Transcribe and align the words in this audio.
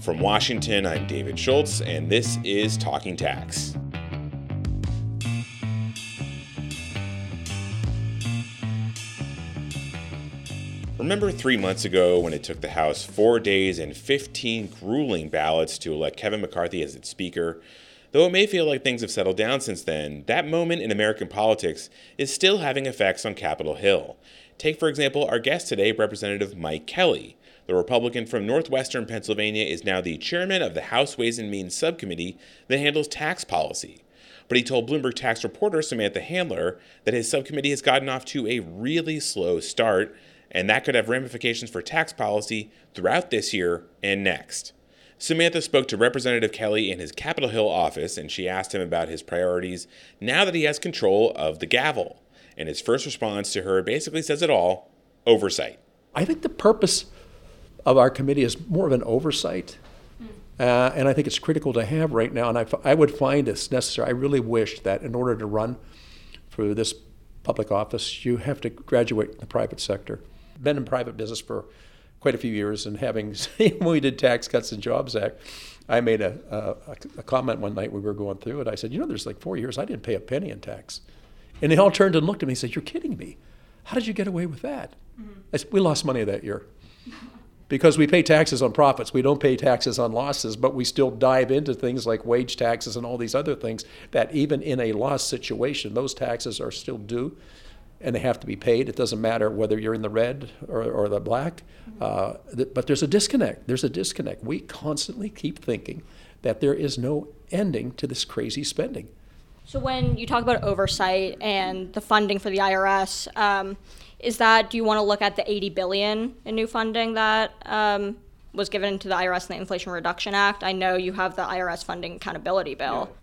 From 0.00 0.20
Washington, 0.20 0.86
I'm 0.86 1.06
David 1.06 1.38
Schultz, 1.38 1.80
and 1.80 2.08
this 2.10 2.38
is 2.44 2.76
Talking 2.76 3.16
Tax. 3.16 3.74
Remember 10.98 11.32
three 11.32 11.56
months 11.56 11.84
ago 11.84 12.20
when 12.20 12.34
it 12.34 12.42
took 12.42 12.60
the 12.60 12.70
House 12.70 13.04
four 13.04 13.40
days 13.40 13.78
and 13.78 13.96
15 13.96 14.68
grueling 14.80 15.28
ballots 15.30 15.78
to 15.78 15.94
elect 15.94 16.16
Kevin 16.18 16.42
McCarthy 16.42 16.82
as 16.82 16.94
its 16.94 17.08
Speaker? 17.08 17.60
Though 18.12 18.26
it 18.26 18.32
may 18.32 18.46
feel 18.46 18.66
like 18.66 18.84
things 18.84 19.00
have 19.00 19.10
settled 19.10 19.36
down 19.36 19.60
since 19.60 19.82
then, 19.82 20.24
that 20.26 20.46
moment 20.46 20.82
in 20.82 20.92
American 20.92 21.26
politics 21.26 21.88
is 22.18 22.32
still 22.32 22.58
having 22.58 22.86
effects 22.86 23.24
on 23.24 23.34
Capitol 23.34 23.76
Hill. 23.76 24.16
Take, 24.58 24.78
for 24.78 24.88
example, 24.88 25.24
our 25.24 25.38
guest 25.38 25.68
today, 25.68 25.92
Representative 25.92 26.56
Mike 26.56 26.86
Kelly. 26.86 27.36
The 27.66 27.74
Republican 27.74 28.26
from 28.26 28.46
northwestern 28.46 29.06
Pennsylvania 29.06 29.64
is 29.64 29.84
now 29.84 30.00
the 30.00 30.18
chairman 30.18 30.62
of 30.62 30.74
the 30.74 30.82
House 30.82 31.18
Ways 31.18 31.38
and 31.38 31.50
Means 31.50 31.74
subcommittee 31.74 32.38
that 32.68 32.78
handles 32.78 33.08
tax 33.08 33.44
policy. 33.44 34.04
But 34.48 34.56
he 34.56 34.62
told 34.62 34.88
Bloomberg 34.88 35.14
tax 35.14 35.42
reporter 35.42 35.82
Samantha 35.82 36.20
Handler 36.20 36.78
that 37.04 37.14
his 37.14 37.28
subcommittee 37.28 37.70
has 37.70 37.82
gotten 37.82 38.08
off 38.08 38.24
to 38.26 38.46
a 38.46 38.60
really 38.60 39.18
slow 39.18 39.58
start, 39.58 40.16
and 40.50 40.70
that 40.70 40.84
could 40.84 40.94
have 40.94 41.08
ramifications 41.08 41.70
for 41.70 41.82
tax 41.82 42.12
policy 42.12 42.70
throughout 42.94 43.30
this 43.30 43.52
year 43.52 43.84
and 44.02 44.22
next. 44.22 44.72
Samantha 45.18 45.62
spoke 45.62 45.88
to 45.88 45.96
Representative 45.96 46.52
Kelly 46.52 46.92
in 46.92 47.00
his 47.00 47.10
Capitol 47.10 47.48
Hill 47.48 47.68
office, 47.68 48.16
and 48.16 48.30
she 48.30 48.48
asked 48.48 48.74
him 48.74 48.82
about 48.82 49.08
his 49.08 49.22
priorities 49.22 49.88
now 50.20 50.44
that 50.44 50.54
he 50.54 50.64
has 50.64 50.78
control 50.78 51.32
of 51.34 51.58
the 51.58 51.66
gavel. 51.66 52.22
And 52.56 52.68
his 52.68 52.80
first 52.80 53.06
response 53.06 53.52
to 53.54 53.62
her 53.62 53.82
basically 53.82 54.22
says 54.22 54.42
it 54.42 54.50
all 54.50 54.90
oversight. 55.26 55.78
I 56.14 56.24
think 56.24 56.42
the 56.42 56.48
purpose 56.48 57.06
of 57.86 57.96
our 57.96 58.10
committee 58.10 58.42
is 58.42 58.68
more 58.68 58.86
of 58.86 58.92
an 58.92 59.02
oversight. 59.04 59.78
Uh, 60.58 60.90
and 60.94 61.06
I 61.06 61.12
think 61.12 61.26
it's 61.26 61.38
critical 61.38 61.72
to 61.74 61.84
have 61.84 62.12
right 62.12 62.32
now. 62.32 62.48
And 62.48 62.58
I, 62.58 62.66
I 62.82 62.94
would 62.94 63.10
find 63.10 63.46
this 63.46 63.70
necessary. 63.70 64.08
I 64.08 64.10
really 64.10 64.40
wish 64.40 64.80
that 64.80 65.02
in 65.02 65.14
order 65.14 65.36
to 65.36 65.46
run 65.46 65.76
for 66.48 66.74
this 66.74 66.94
public 67.42 67.70
office, 67.70 68.24
you 68.24 68.38
have 68.38 68.60
to 68.62 68.70
graduate 68.70 69.30
in 69.30 69.38
the 69.38 69.46
private 69.46 69.80
sector. 69.80 70.20
Been 70.60 70.78
in 70.78 70.84
private 70.84 71.16
business 71.16 71.40
for 71.40 71.66
quite 72.20 72.34
a 72.34 72.38
few 72.38 72.50
years, 72.50 72.86
and 72.86 72.98
having 72.98 73.34
when 73.58 73.90
we 73.90 74.00
did 74.00 74.18
Tax 74.18 74.48
Cuts 74.48 74.72
and 74.72 74.82
Jobs 74.82 75.14
Act, 75.14 75.38
I 75.88 76.00
made 76.00 76.22
a, 76.22 76.38
a, 76.50 76.96
a 77.18 77.22
comment 77.22 77.60
one 77.60 77.74
night 77.74 77.92
we 77.92 78.00
were 78.00 78.14
going 78.14 78.38
through 78.38 78.62
it. 78.62 78.68
I 78.68 78.74
said, 78.74 78.92
you 78.92 78.98
know, 78.98 79.06
there's 79.06 79.26
like 79.26 79.38
four 79.38 79.56
years 79.56 79.78
I 79.78 79.84
didn't 79.84 80.02
pay 80.02 80.14
a 80.14 80.20
penny 80.20 80.48
in 80.50 80.60
tax, 80.60 81.02
and 81.60 81.70
they 81.70 81.76
all 81.76 81.90
turned 81.90 82.16
and 82.16 82.26
looked 82.26 82.42
at 82.42 82.46
me 82.46 82.52
and 82.52 82.58
said, 82.58 82.74
"You're 82.74 82.82
kidding 82.82 83.16
me? 83.18 83.36
How 83.84 83.94
did 83.94 84.06
you 84.06 84.14
get 84.14 84.26
away 84.26 84.46
with 84.46 84.62
that?" 84.62 84.94
Mm-hmm. 85.20 85.40
I 85.52 85.58
said, 85.58 85.70
"We 85.70 85.80
lost 85.80 86.04
money 86.04 86.24
that 86.24 86.42
year." 86.42 86.64
because 87.68 87.98
we 87.98 88.06
pay 88.06 88.22
taxes 88.22 88.62
on 88.62 88.72
profits. 88.72 89.12
We 89.12 89.22
don't 89.22 89.40
pay 89.40 89.56
taxes 89.56 89.98
on 89.98 90.12
losses, 90.12 90.56
but 90.56 90.74
we 90.74 90.84
still 90.84 91.10
dive 91.10 91.50
into 91.50 91.74
things 91.74 92.06
like 92.06 92.24
wage 92.24 92.56
taxes 92.56 92.96
and 92.96 93.04
all 93.04 93.18
these 93.18 93.34
other 93.34 93.54
things 93.54 93.84
that 94.12 94.32
even 94.34 94.62
in 94.62 94.80
a 94.80 94.92
loss 94.92 95.24
situation, 95.24 95.94
those 95.94 96.14
taxes 96.14 96.60
are 96.60 96.70
still 96.70 96.98
due 96.98 97.36
and 98.00 98.14
they 98.14 98.20
have 98.20 98.38
to 98.40 98.46
be 98.46 98.56
paid. 98.56 98.88
It 98.88 98.96
doesn't 98.96 99.20
matter 99.20 99.50
whether 99.50 99.78
you're 99.78 99.94
in 99.94 100.02
the 100.02 100.10
red 100.10 100.50
or, 100.68 100.84
or 100.84 101.08
the 101.08 101.18
black. 101.18 101.62
Uh, 102.00 102.34
th- 102.54 102.68
but 102.74 102.86
there's 102.86 103.02
a 103.02 103.06
disconnect. 103.06 103.66
There's 103.66 103.84
a 103.84 103.88
disconnect. 103.88 104.44
We 104.44 104.60
constantly 104.60 105.28
keep 105.30 105.58
thinking 105.58 106.02
that 106.42 106.60
there 106.60 106.74
is 106.74 106.98
no 106.98 107.28
ending 107.50 107.92
to 107.92 108.06
this 108.06 108.24
crazy 108.24 108.62
spending. 108.62 109.08
So 109.64 109.80
when 109.80 110.16
you 110.16 110.26
talk 110.26 110.42
about 110.42 110.62
oversight 110.62 111.38
and 111.40 111.92
the 111.92 112.00
funding 112.00 112.38
for 112.38 112.50
the 112.50 112.58
IRS, 112.58 113.26
um, 113.36 113.76
is 114.26 114.38
that 114.38 114.70
do 114.70 114.76
you 114.76 114.82
want 114.82 114.98
to 114.98 115.02
look 115.02 115.22
at 115.22 115.36
the 115.36 115.48
80 115.48 115.70
billion 115.70 116.34
in 116.44 116.56
new 116.56 116.66
funding 116.66 117.14
that 117.14 117.52
um, 117.64 118.16
was 118.52 118.68
given 118.68 118.98
to 118.98 119.08
the 119.08 119.14
IRS 119.14 119.48
in 119.48 119.54
the 119.54 119.60
Inflation 119.60 119.92
Reduction 119.92 120.34
Act? 120.34 120.64
I 120.64 120.72
know 120.72 120.96
you 120.96 121.12
have 121.12 121.36
the 121.36 121.42
IRS 121.42 121.84
funding 121.84 122.16
accountability 122.16 122.74
bill. 122.74 123.08
Yeah. 123.08 123.16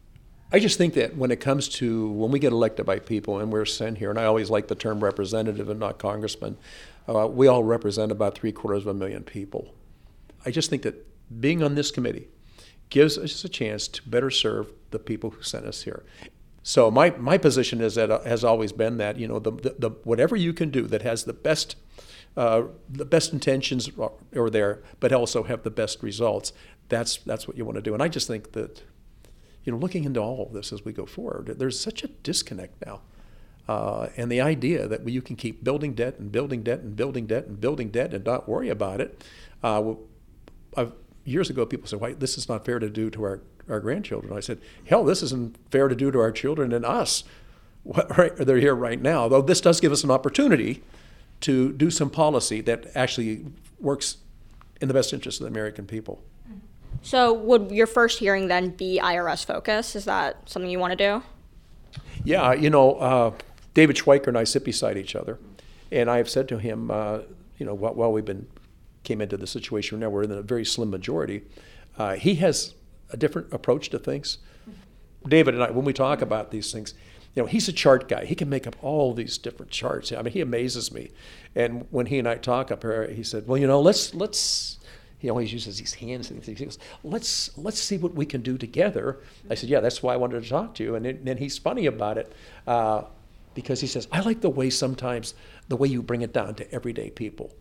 I 0.53 0.59
just 0.59 0.77
think 0.77 0.93
that 0.93 1.17
when 1.17 1.29
it 1.29 1.41
comes 1.41 1.67
to 1.69 2.09
when 2.11 2.31
we 2.31 2.39
get 2.39 2.53
elected 2.53 2.85
by 2.85 2.99
people 2.99 3.39
and 3.39 3.51
we're 3.51 3.65
sent 3.65 3.97
here, 3.97 4.11
and 4.11 4.17
I 4.17 4.23
always 4.23 4.49
like 4.49 4.69
the 4.69 4.75
term 4.75 5.03
representative 5.03 5.67
and 5.67 5.77
not 5.77 5.99
congressman, 5.99 6.55
uh, 7.09 7.27
we 7.27 7.47
all 7.47 7.65
represent 7.65 8.09
about 8.09 8.35
three 8.35 8.53
quarters 8.53 8.83
of 8.83 8.87
a 8.87 8.93
million 8.93 9.23
people. 9.23 9.73
I 10.45 10.51
just 10.51 10.69
think 10.69 10.83
that 10.83 11.05
being 11.41 11.61
on 11.63 11.75
this 11.75 11.91
committee 11.91 12.29
gives 12.89 13.17
us 13.17 13.43
a 13.43 13.49
chance 13.49 13.89
to 13.89 14.07
better 14.07 14.29
serve 14.29 14.71
the 14.91 14.99
people 14.99 15.31
who 15.31 15.41
sent 15.41 15.65
us 15.65 15.83
here. 15.83 16.03
So 16.63 16.89
my, 16.89 17.09
my 17.11 17.37
position 17.37 17.81
is 17.81 17.95
that 17.95 18.09
uh, 18.09 18.21
has 18.23 18.43
always 18.45 18.71
been 18.71 18.97
that 18.97 19.17
you 19.17 19.27
know 19.27 19.39
the, 19.39 19.51
the, 19.51 19.75
the 19.77 19.89
whatever 20.05 20.35
you 20.35 20.53
can 20.53 20.71
do 20.71 20.87
that 20.87 21.01
has 21.01 21.25
the 21.25 21.33
best 21.33 21.75
uh, 22.35 22.63
the 22.89 23.05
best 23.05 23.31
intentions 23.31 23.91
are, 23.99 24.11
are, 24.35 24.49
there, 24.49 24.81
but 24.99 25.11
also 25.11 25.43
have 25.43 25.61
the 25.61 25.69
best 25.69 26.01
results. 26.01 26.51
That's 26.89 27.17
that's 27.17 27.47
what 27.47 27.57
you 27.57 27.65
want 27.65 27.75
to 27.75 27.81
do. 27.81 27.93
And 27.93 28.01
I 28.01 28.07
just 28.07 28.27
think 28.27 28.53
that 28.53 28.81
you 29.65 29.71
know 29.71 29.77
looking 29.77 30.05
into 30.05 30.19
all 30.21 30.47
of 30.47 30.53
this 30.53 30.71
as 30.73 30.83
we 30.83 30.93
go 30.93 31.05
forward, 31.05 31.55
there's 31.59 31.79
such 31.79 32.03
a 32.03 32.07
disconnect 32.07 32.83
now. 32.85 33.01
Uh, 33.67 34.09
and 34.17 34.31
the 34.31 34.41
idea 34.41 34.87
that 34.87 35.07
you 35.07 35.21
can 35.21 35.35
keep 35.35 35.63
building 35.63 35.93
debt 35.93 36.17
and 36.17 36.31
building 36.31 36.63
debt 36.63 36.79
and 36.79 36.95
building 36.95 37.27
debt 37.27 37.45
and 37.45 37.61
building 37.61 37.89
debt 37.89 38.13
and 38.13 38.25
not 38.25 38.47
worry 38.47 38.69
about 38.69 38.99
it. 38.99 39.23
Uh, 39.61 39.93
years 41.23 41.49
ago, 41.49 41.65
people 41.65 41.87
said, 41.87 41.99
"Why 41.99 42.13
this 42.13 42.37
is 42.37 42.49
not 42.49 42.65
fair 42.65 42.79
to 42.79 42.89
do 42.89 43.09
to 43.11 43.23
our 43.23 43.41
our 43.69 43.79
grandchildren. 43.79 44.35
I 44.35 44.39
said, 44.39 44.59
hell, 44.85 45.03
this 45.03 45.23
isn't 45.23 45.57
fair 45.71 45.87
to 45.87 45.95
do 45.95 46.11
to 46.11 46.19
our 46.19 46.31
children 46.31 46.73
and 46.73 46.85
us. 46.85 47.23
Right, 47.85 48.33
they're 48.37 48.59
here 48.59 48.75
right 48.75 49.01
now. 49.01 49.27
Though 49.27 49.41
this 49.41 49.59
does 49.59 49.81
give 49.81 49.91
us 49.91 50.05
an 50.05 50.11
opportunity 50.11 50.81
to 51.41 51.73
do 51.73 51.91
some 51.91 52.09
policy 52.09 52.61
that 52.61 52.87
actually 52.95 53.45
works 53.77 54.19
in 54.79 54.87
the 54.87 54.93
best 54.93 55.11
interest 55.11 55.41
of 55.41 55.43
the 55.43 55.51
American 55.51 55.85
people. 55.85 56.23
So, 57.01 57.33
would 57.33 57.71
your 57.71 57.87
first 57.87 58.19
hearing 58.19 58.47
then 58.47 58.69
be 58.69 59.01
IRS 59.03 59.45
focus? 59.45 59.97
Is 59.97 60.05
that 60.05 60.49
something 60.49 60.71
you 60.71 60.79
want 60.79 60.91
to 60.91 60.95
do? 60.95 61.23
Yeah, 62.23 62.53
you 62.53 62.69
know, 62.69 62.95
uh, 62.95 63.31
David 63.73 63.97
Schweikert 63.97 64.27
and 64.27 64.37
I 64.37 64.45
sit 64.45 64.63
beside 64.63 64.97
each 64.97 65.13
other, 65.13 65.37
and 65.91 66.09
I 66.09 66.17
have 66.17 66.29
said 66.29 66.47
to 66.47 66.57
him, 66.57 66.89
uh, 66.89 67.19
you 67.57 67.65
know, 67.65 67.73
while, 67.73 67.93
while, 67.93 68.13
we've 68.13 68.23
been 68.23 68.47
came 69.03 69.19
into 69.19 69.35
the 69.35 69.47
situation 69.47 69.99
now, 69.99 70.09
we're 70.09 70.23
in 70.23 70.31
a 70.31 70.41
very 70.41 70.63
slim 70.63 70.89
majority. 70.89 71.43
Uh, 71.97 72.13
he 72.13 72.35
has 72.35 72.73
a 73.13 73.17
different 73.17 73.53
approach 73.53 73.89
to 73.89 73.99
things. 73.99 74.39
David 75.25 75.53
and 75.53 75.63
I, 75.63 75.71
when 75.71 75.85
we 75.85 75.93
talk 75.93 76.21
about 76.21 76.51
these 76.51 76.71
things, 76.71 76.93
you 77.35 77.41
know, 77.41 77.47
he's 77.47 77.67
a 77.69 77.73
chart 77.73 78.09
guy. 78.09 78.25
He 78.25 78.35
can 78.35 78.49
make 78.49 78.67
up 78.67 78.75
all 78.83 79.13
these 79.13 79.37
different 79.37 79.71
charts. 79.71 80.11
I 80.11 80.21
mean, 80.21 80.33
he 80.33 80.41
amazes 80.41 80.91
me. 80.91 81.11
And 81.55 81.87
when 81.89 82.07
he 82.07 82.19
and 82.19 82.27
I 82.27 82.35
talk 82.35 82.71
up 82.71 82.81
here, 82.81 83.07
he 83.07 83.23
said, 83.23 83.47
"Well, 83.47 83.57
you 83.57 83.67
know, 83.67 83.79
let's 83.79 84.13
let's." 84.13 84.79
He 85.17 85.29
always 85.29 85.53
uses 85.53 85.79
these 85.79 85.93
hands 85.93 86.29
and 86.29 86.43
things. 86.43 86.59
He 86.59 86.65
goes, 86.65 86.77
"Let's 87.03 87.57
let's 87.57 87.79
see 87.79 87.97
what 87.97 88.13
we 88.13 88.25
can 88.25 88.41
do 88.41 88.57
together." 88.57 89.19
I 89.49 89.55
said, 89.55 89.69
"Yeah, 89.69 89.79
that's 89.79 90.03
why 90.03 90.13
I 90.13 90.17
wanted 90.17 90.43
to 90.43 90.49
talk 90.49 90.75
to 90.75 90.83
you." 90.83 90.95
And 90.95 91.05
then 91.25 91.37
he's 91.37 91.57
funny 91.57 91.85
about 91.85 92.17
it 92.17 92.33
uh, 92.67 93.03
because 93.55 93.79
he 93.79 93.87
says, 93.87 94.07
"I 94.11 94.19
like 94.19 94.41
the 94.41 94.49
way 94.49 94.69
sometimes 94.69 95.33
the 95.69 95.77
way 95.77 95.87
you 95.87 96.03
bring 96.03 96.21
it 96.21 96.33
down 96.33 96.55
to 96.55 96.71
everyday 96.71 97.09
people." 97.09 97.51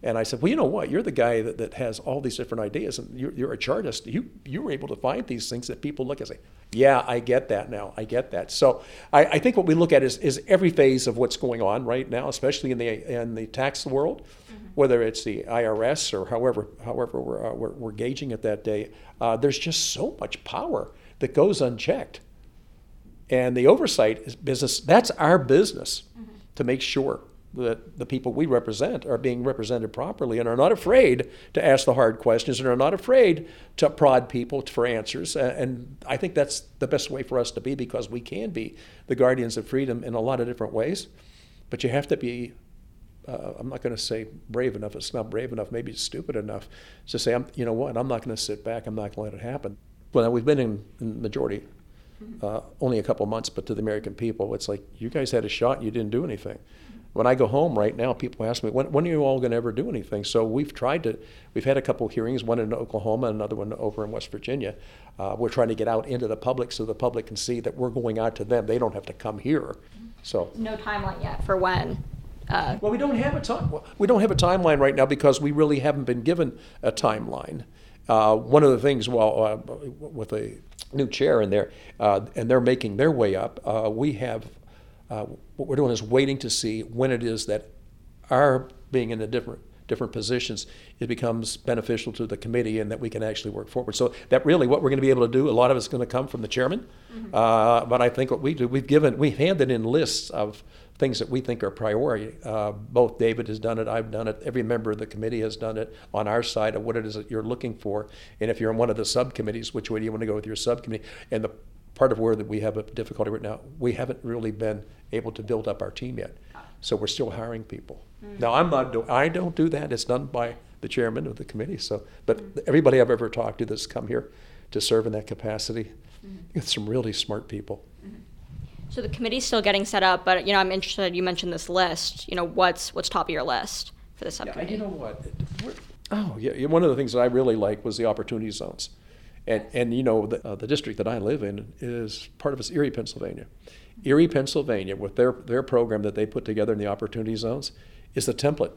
And 0.00 0.16
I 0.16 0.22
said, 0.22 0.40
well, 0.40 0.48
you 0.48 0.54
know 0.54 0.64
what? 0.64 0.90
You're 0.90 1.02
the 1.02 1.10
guy 1.10 1.42
that, 1.42 1.58
that 1.58 1.74
has 1.74 1.98
all 1.98 2.20
these 2.20 2.36
different 2.36 2.62
ideas, 2.62 3.00
and 3.00 3.18
you're, 3.18 3.32
you're 3.32 3.52
a 3.52 3.58
chartist. 3.58 4.06
You 4.06 4.30
you 4.44 4.62
were 4.62 4.70
able 4.70 4.86
to 4.88 4.96
find 4.96 5.26
these 5.26 5.50
things 5.50 5.66
that 5.66 5.82
people 5.82 6.06
look 6.06 6.20
and 6.20 6.28
say, 6.28 6.38
yeah, 6.70 7.02
I 7.04 7.18
get 7.18 7.48
that 7.48 7.68
now. 7.68 7.94
I 7.96 8.04
get 8.04 8.30
that. 8.30 8.52
So 8.52 8.84
I, 9.12 9.24
I 9.24 9.38
think 9.40 9.56
what 9.56 9.66
we 9.66 9.74
look 9.74 9.92
at 9.92 10.04
is, 10.04 10.18
is 10.18 10.40
every 10.46 10.70
phase 10.70 11.08
of 11.08 11.16
what's 11.16 11.36
going 11.36 11.62
on 11.62 11.84
right 11.84 12.08
now, 12.08 12.28
especially 12.28 12.70
in 12.70 12.78
the 12.78 13.12
in 13.12 13.34
the 13.34 13.46
tax 13.48 13.84
world, 13.86 14.22
mm-hmm. 14.22 14.66
whether 14.76 15.02
it's 15.02 15.24
the 15.24 15.42
IRS 15.48 16.12
or 16.12 16.26
however 16.26 16.68
however 16.84 17.20
we're, 17.20 17.46
uh, 17.46 17.54
we're, 17.54 17.70
we're, 17.70 17.92
gauging 17.92 18.30
it 18.30 18.42
that 18.42 18.62
day. 18.62 18.92
Uh, 19.20 19.36
there's 19.36 19.58
just 19.58 19.90
so 19.90 20.16
much 20.20 20.44
power 20.44 20.92
that 21.18 21.34
goes 21.34 21.60
unchecked, 21.60 22.20
and 23.30 23.56
the 23.56 23.66
oversight 23.66 24.18
is 24.18 24.36
business. 24.36 24.78
That's 24.78 25.10
our 25.12 25.40
business 25.40 26.04
mm-hmm. 26.16 26.36
to 26.54 26.62
make 26.62 26.82
sure 26.82 27.18
that 27.54 27.98
the 27.98 28.06
people 28.06 28.32
we 28.32 28.46
represent 28.46 29.06
are 29.06 29.18
being 29.18 29.42
represented 29.42 29.92
properly 29.92 30.38
and 30.38 30.48
are 30.48 30.56
not 30.56 30.70
afraid 30.70 31.28
to 31.54 31.64
ask 31.64 31.86
the 31.86 31.94
hard 31.94 32.18
questions 32.18 32.60
and 32.60 32.68
are 32.68 32.76
not 32.76 32.92
afraid 32.92 33.48
to 33.76 33.88
prod 33.88 34.28
people 34.28 34.62
for 34.62 34.86
answers. 34.86 35.34
And 35.34 35.96
I 36.06 36.16
think 36.16 36.34
that's 36.34 36.60
the 36.78 36.86
best 36.86 37.10
way 37.10 37.22
for 37.22 37.38
us 37.38 37.50
to 37.52 37.60
be 37.60 37.74
because 37.74 38.10
we 38.10 38.20
can 38.20 38.50
be 38.50 38.76
the 39.06 39.14
guardians 39.14 39.56
of 39.56 39.66
freedom 39.66 40.04
in 40.04 40.14
a 40.14 40.20
lot 40.20 40.40
of 40.40 40.46
different 40.46 40.72
ways. 40.72 41.08
But 41.70 41.82
you 41.82 41.90
have 41.90 42.06
to 42.08 42.16
be, 42.16 42.52
uh, 43.26 43.54
I'm 43.58 43.68
not 43.68 43.82
going 43.82 43.96
to 43.96 44.00
say 44.00 44.26
brave 44.50 44.76
enough, 44.76 44.94
it's 44.94 45.14
not 45.14 45.30
brave 45.30 45.52
enough, 45.52 45.72
maybe 45.72 45.92
it's 45.92 46.02
stupid 46.02 46.36
enough 46.36 46.68
to 47.08 47.18
say, 47.18 47.34
I'm, 47.34 47.46
you 47.54 47.64
know 47.64 47.72
what, 47.72 47.96
I'm 47.96 48.08
not 48.08 48.22
going 48.22 48.36
to 48.36 48.42
sit 48.42 48.62
back, 48.62 48.86
I'm 48.86 48.94
not 48.94 49.16
going 49.16 49.30
to 49.30 49.36
let 49.36 49.42
it 49.42 49.44
happen. 49.44 49.78
Well, 50.12 50.30
we've 50.30 50.44
been 50.44 50.58
in, 50.58 50.84
in 51.00 51.20
majority 51.22 51.64
uh, 52.42 52.60
only 52.80 52.98
a 52.98 53.02
couple 53.02 53.24
months, 53.26 53.48
but 53.48 53.66
to 53.66 53.74
the 53.74 53.80
American 53.80 54.14
people, 54.14 54.54
it's 54.54 54.68
like 54.68 54.82
you 54.98 55.08
guys 55.08 55.30
had 55.30 55.44
a 55.44 55.48
shot 55.48 55.78
and 55.78 55.84
you 55.84 55.90
didn't 55.90 56.10
do 56.10 56.24
anything 56.24 56.58
when 57.12 57.26
I 57.26 57.34
go 57.34 57.46
home 57.46 57.78
right 57.78 57.96
now, 57.96 58.12
people 58.12 58.46
ask 58.46 58.62
me, 58.62 58.70
when, 58.70 58.92
when 58.92 59.06
are 59.06 59.10
you 59.10 59.22
all 59.24 59.38
going 59.40 59.50
to 59.50 59.56
ever 59.56 59.72
do 59.72 59.88
anything? 59.88 60.24
So 60.24 60.44
we've 60.44 60.72
tried 60.72 61.02
to, 61.04 61.18
we've 61.54 61.64
had 61.64 61.76
a 61.76 61.82
couple 61.82 62.06
hearings, 62.08 62.44
one 62.44 62.58
in 62.58 62.72
Oklahoma, 62.72 63.28
another 63.28 63.56
one 63.56 63.72
over 63.72 64.04
in 64.04 64.10
West 64.10 64.30
Virginia. 64.30 64.74
Uh, 65.18 65.34
we're 65.36 65.48
trying 65.48 65.68
to 65.68 65.74
get 65.74 65.88
out 65.88 66.06
into 66.06 66.28
the 66.28 66.36
public 66.36 66.70
so 66.70 66.84
the 66.84 66.94
public 66.94 67.26
can 67.26 67.36
see 67.36 67.60
that 67.60 67.76
we're 67.76 67.90
going 67.90 68.18
out 68.18 68.36
to 68.36 68.44
them. 68.44 68.66
They 68.66 68.78
don't 68.78 68.94
have 68.94 69.06
to 69.06 69.12
come 69.12 69.38
here. 69.38 69.76
So 70.22 70.50
no 70.54 70.76
timeline 70.76 71.22
yet 71.22 71.44
for 71.44 71.56
when. 71.56 72.04
Uh, 72.48 72.78
well, 72.80 72.90
we 72.90 72.98
don't 72.98 73.16
have 73.16 73.34
a 73.34 73.40
time. 73.40 73.72
We 73.98 74.06
don't 74.06 74.20
have 74.20 74.30
a 74.30 74.36
timeline 74.36 74.78
right 74.78 74.94
now 74.94 75.06
because 75.06 75.40
we 75.40 75.50
really 75.50 75.80
haven't 75.80 76.04
been 76.04 76.22
given 76.22 76.58
a 76.82 76.92
timeline. 76.92 77.64
Uh, 78.08 78.36
one 78.36 78.62
of 78.62 78.70
the 78.70 78.78
things, 78.78 79.08
well, 79.08 79.44
uh, 79.44 79.56
with 80.00 80.32
a 80.32 80.58
new 80.92 81.06
chair 81.06 81.42
in 81.42 81.50
there, 81.50 81.70
uh, 82.00 82.20
and 82.36 82.50
they're 82.50 82.60
making 82.60 82.96
their 82.96 83.10
way 83.10 83.34
up, 83.34 83.60
uh, 83.66 83.90
we 83.90 84.14
have 84.14 84.46
uh, 85.10 85.24
what 85.56 85.68
we're 85.68 85.76
doing 85.76 85.92
is 85.92 86.02
waiting 86.02 86.38
to 86.38 86.50
see 86.50 86.82
when 86.82 87.10
it 87.10 87.22
is 87.22 87.46
that 87.46 87.70
our 88.30 88.68
being 88.90 89.10
in 89.10 89.20
a 89.20 89.26
different 89.26 89.60
different 89.88 90.12
positions, 90.12 90.66
it 91.00 91.08
becomes 91.08 91.56
beneficial 91.56 92.12
to 92.12 92.26
the 92.26 92.36
committee 92.36 92.78
and 92.78 92.90
that 92.90 93.00
we 93.00 93.10
can 93.10 93.22
actually 93.22 93.50
work 93.50 93.68
forward. 93.68 93.94
So 93.94 94.14
that 94.28 94.46
really 94.46 94.66
what 94.66 94.82
we're 94.82 94.90
going 94.90 94.98
to 94.98 95.02
be 95.02 95.10
able 95.10 95.26
to 95.26 95.32
do, 95.32 95.48
a 95.48 95.50
lot 95.50 95.70
of 95.70 95.76
it's 95.76 95.88
going 95.88 96.02
to 96.02 96.06
come 96.06 96.28
from 96.28 96.42
the 96.42 96.48
chairman. 96.48 96.86
Mm-hmm. 97.12 97.34
Uh, 97.34 97.86
but 97.86 98.00
I 98.00 98.10
think 98.10 98.30
what 98.30 98.40
we 98.40 98.54
do, 98.54 98.68
we've 98.68 98.86
given, 98.86 99.16
we've 99.18 99.36
handed 99.36 99.70
in 99.70 99.82
lists 99.82 100.30
of 100.30 100.62
things 100.98 101.18
that 101.20 101.28
we 101.28 101.40
think 101.40 101.62
are 101.62 101.70
priority. 101.70 102.36
Uh, 102.44 102.72
both 102.72 103.18
David 103.18 103.48
has 103.48 103.58
done 103.58 103.78
it, 103.78 103.88
I've 103.88 104.10
done 104.10 104.28
it, 104.28 104.40
every 104.44 104.62
member 104.62 104.90
of 104.90 104.98
the 104.98 105.06
committee 105.06 105.40
has 105.40 105.56
done 105.56 105.78
it 105.78 105.94
on 106.12 106.28
our 106.28 106.42
side 106.42 106.74
of 106.74 106.82
what 106.82 106.96
it 106.96 107.06
is 107.06 107.14
that 107.14 107.30
you're 107.30 107.42
looking 107.42 107.74
for. 107.74 108.08
And 108.40 108.50
if 108.50 108.60
you're 108.60 108.70
in 108.70 108.76
one 108.76 108.90
of 108.90 108.96
the 108.96 109.04
subcommittees, 109.04 109.72
which 109.72 109.90
way 109.90 110.00
do 110.00 110.04
you 110.04 110.12
want 110.12 110.20
to 110.20 110.26
go 110.26 110.34
with 110.34 110.46
your 110.46 110.56
subcommittee? 110.56 111.04
And 111.30 111.44
the 111.44 111.50
part 111.98 112.12
of 112.12 112.20
where 112.20 112.36
that 112.36 112.46
we 112.46 112.60
have 112.60 112.76
a 112.76 112.84
difficulty 112.84 113.30
right 113.30 113.42
now, 113.42 113.60
we 113.78 113.92
haven't 113.92 114.20
really 114.22 114.52
been 114.52 114.84
able 115.12 115.32
to 115.32 115.42
build 115.42 115.66
up 115.66 115.82
our 115.82 115.90
team 115.90 116.18
yet. 116.18 116.36
So 116.80 116.94
we're 116.94 117.08
still 117.08 117.30
hiring 117.30 117.64
people. 117.64 118.04
Mm. 118.24 118.38
Now 118.38 118.54
I'm 118.54 118.70
not. 118.70 118.92
Do, 118.92 119.04
I 119.08 119.28
don't 119.28 119.56
do 119.56 119.68
that. 119.70 119.92
It's 119.92 120.04
done 120.04 120.26
by 120.26 120.54
the 120.80 120.88
chairman 120.88 121.26
of 121.26 121.36
the 121.36 121.44
committee. 121.44 121.76
So, 121.76 122.04
but 122.24 122.38
mm. 122.38 122.62
everybody 122.68 123.00
I've 123.00 123.10
ever 123.10 123.28
talked 123.28 123.58
to 123.58 123.66
that's 123.66 123.86
come 123.86 124.06
here 124.06 124.30
to 124.70 124.80
serve 124.80 125.06
in 125.06 125.12
that 125.12 125.26
capacity, 125.26 125.90
mm. 126.24 126.38
it's 126.54 126.72
some 126.72 126.88
really 126.88 127.12
smart 127.12 127.48
people. 127.48 127.84
Mm-hmm. 128.06 128.20
So 128.90 129.02
the 129.02 129.08
committee's 129.08 129.44
still 129.44 129.60
getting 129.60 129.84
set 129.84 130.04
up, 130.04 130.24
but 130.24 130.46
you 130.46 130.52
know 130.52 130.60
I'm 130.60 130.70
interested. 130.70 131.16
You 131.16 131.22
mentioned 131.24 131.52
this 131.52 131.68
list. 131.68 132.28
You 132.28 132.36
know 132.36 132.44
what's 132.44 132.94
what's 132.94 133.08
top 133.08 133.26
of 133.26 133.30
your 133.30 133.42
list 133.42 133.90
for 134.14 134.24
the 134.24 134.30
subcommittee? 134.30 134.74
Yeah, 134.74 134.78
you 134.78 134.84
know 134.84 134.88
what? 134.88 135.24
Oh 136.12 136.36
yeah, 136.38 136.66
one 136.66 136.84
of 136.84 136.90
the 136.90 136.96
things 136.96 137.12
that 137.12 137.20
I 137.20 137.26
really 137.26 137.56
like 137.56 137.84
was 137.84 137.96
the 137.96 138.06
opportunity 138.06 138.50
zones. 138.52 138.90
And, 139.48 139.64
and 139.72 139.94
you 139.94 140.02
know, 140.02 140.26
the, 140.26 140.46
uh, 140.46 140.54
the 140.56 140.66
district 140.66 140.98
that 140.98 141.08
I 141.08 141.16
live 141.16 141.42
in 141.42 141.72
is 141.80 142.28
part 142.36 142.52
of 142.52 142.60
it's 142.60 142.70
Erie, 142.70 142.90
Pennsylvania. 142.90 143.46
Erie, 144.04 144.28
Pennsylvania, 144.28 144.94
with 144.94 145.16
their, 145.16 145.32
their 145.32 145.62
program 145.62 146.02
that 146.02 146.14
they 146.14 146.26
put 146.26 146.44
together 146.44 146.74
in 146.74 146.78
the 146.78 146.86
opportunity 146.86 147.34
zones, 147.34 147.72
is 148.14 148.26
the 148.26 148.34
template. 148.34 148.72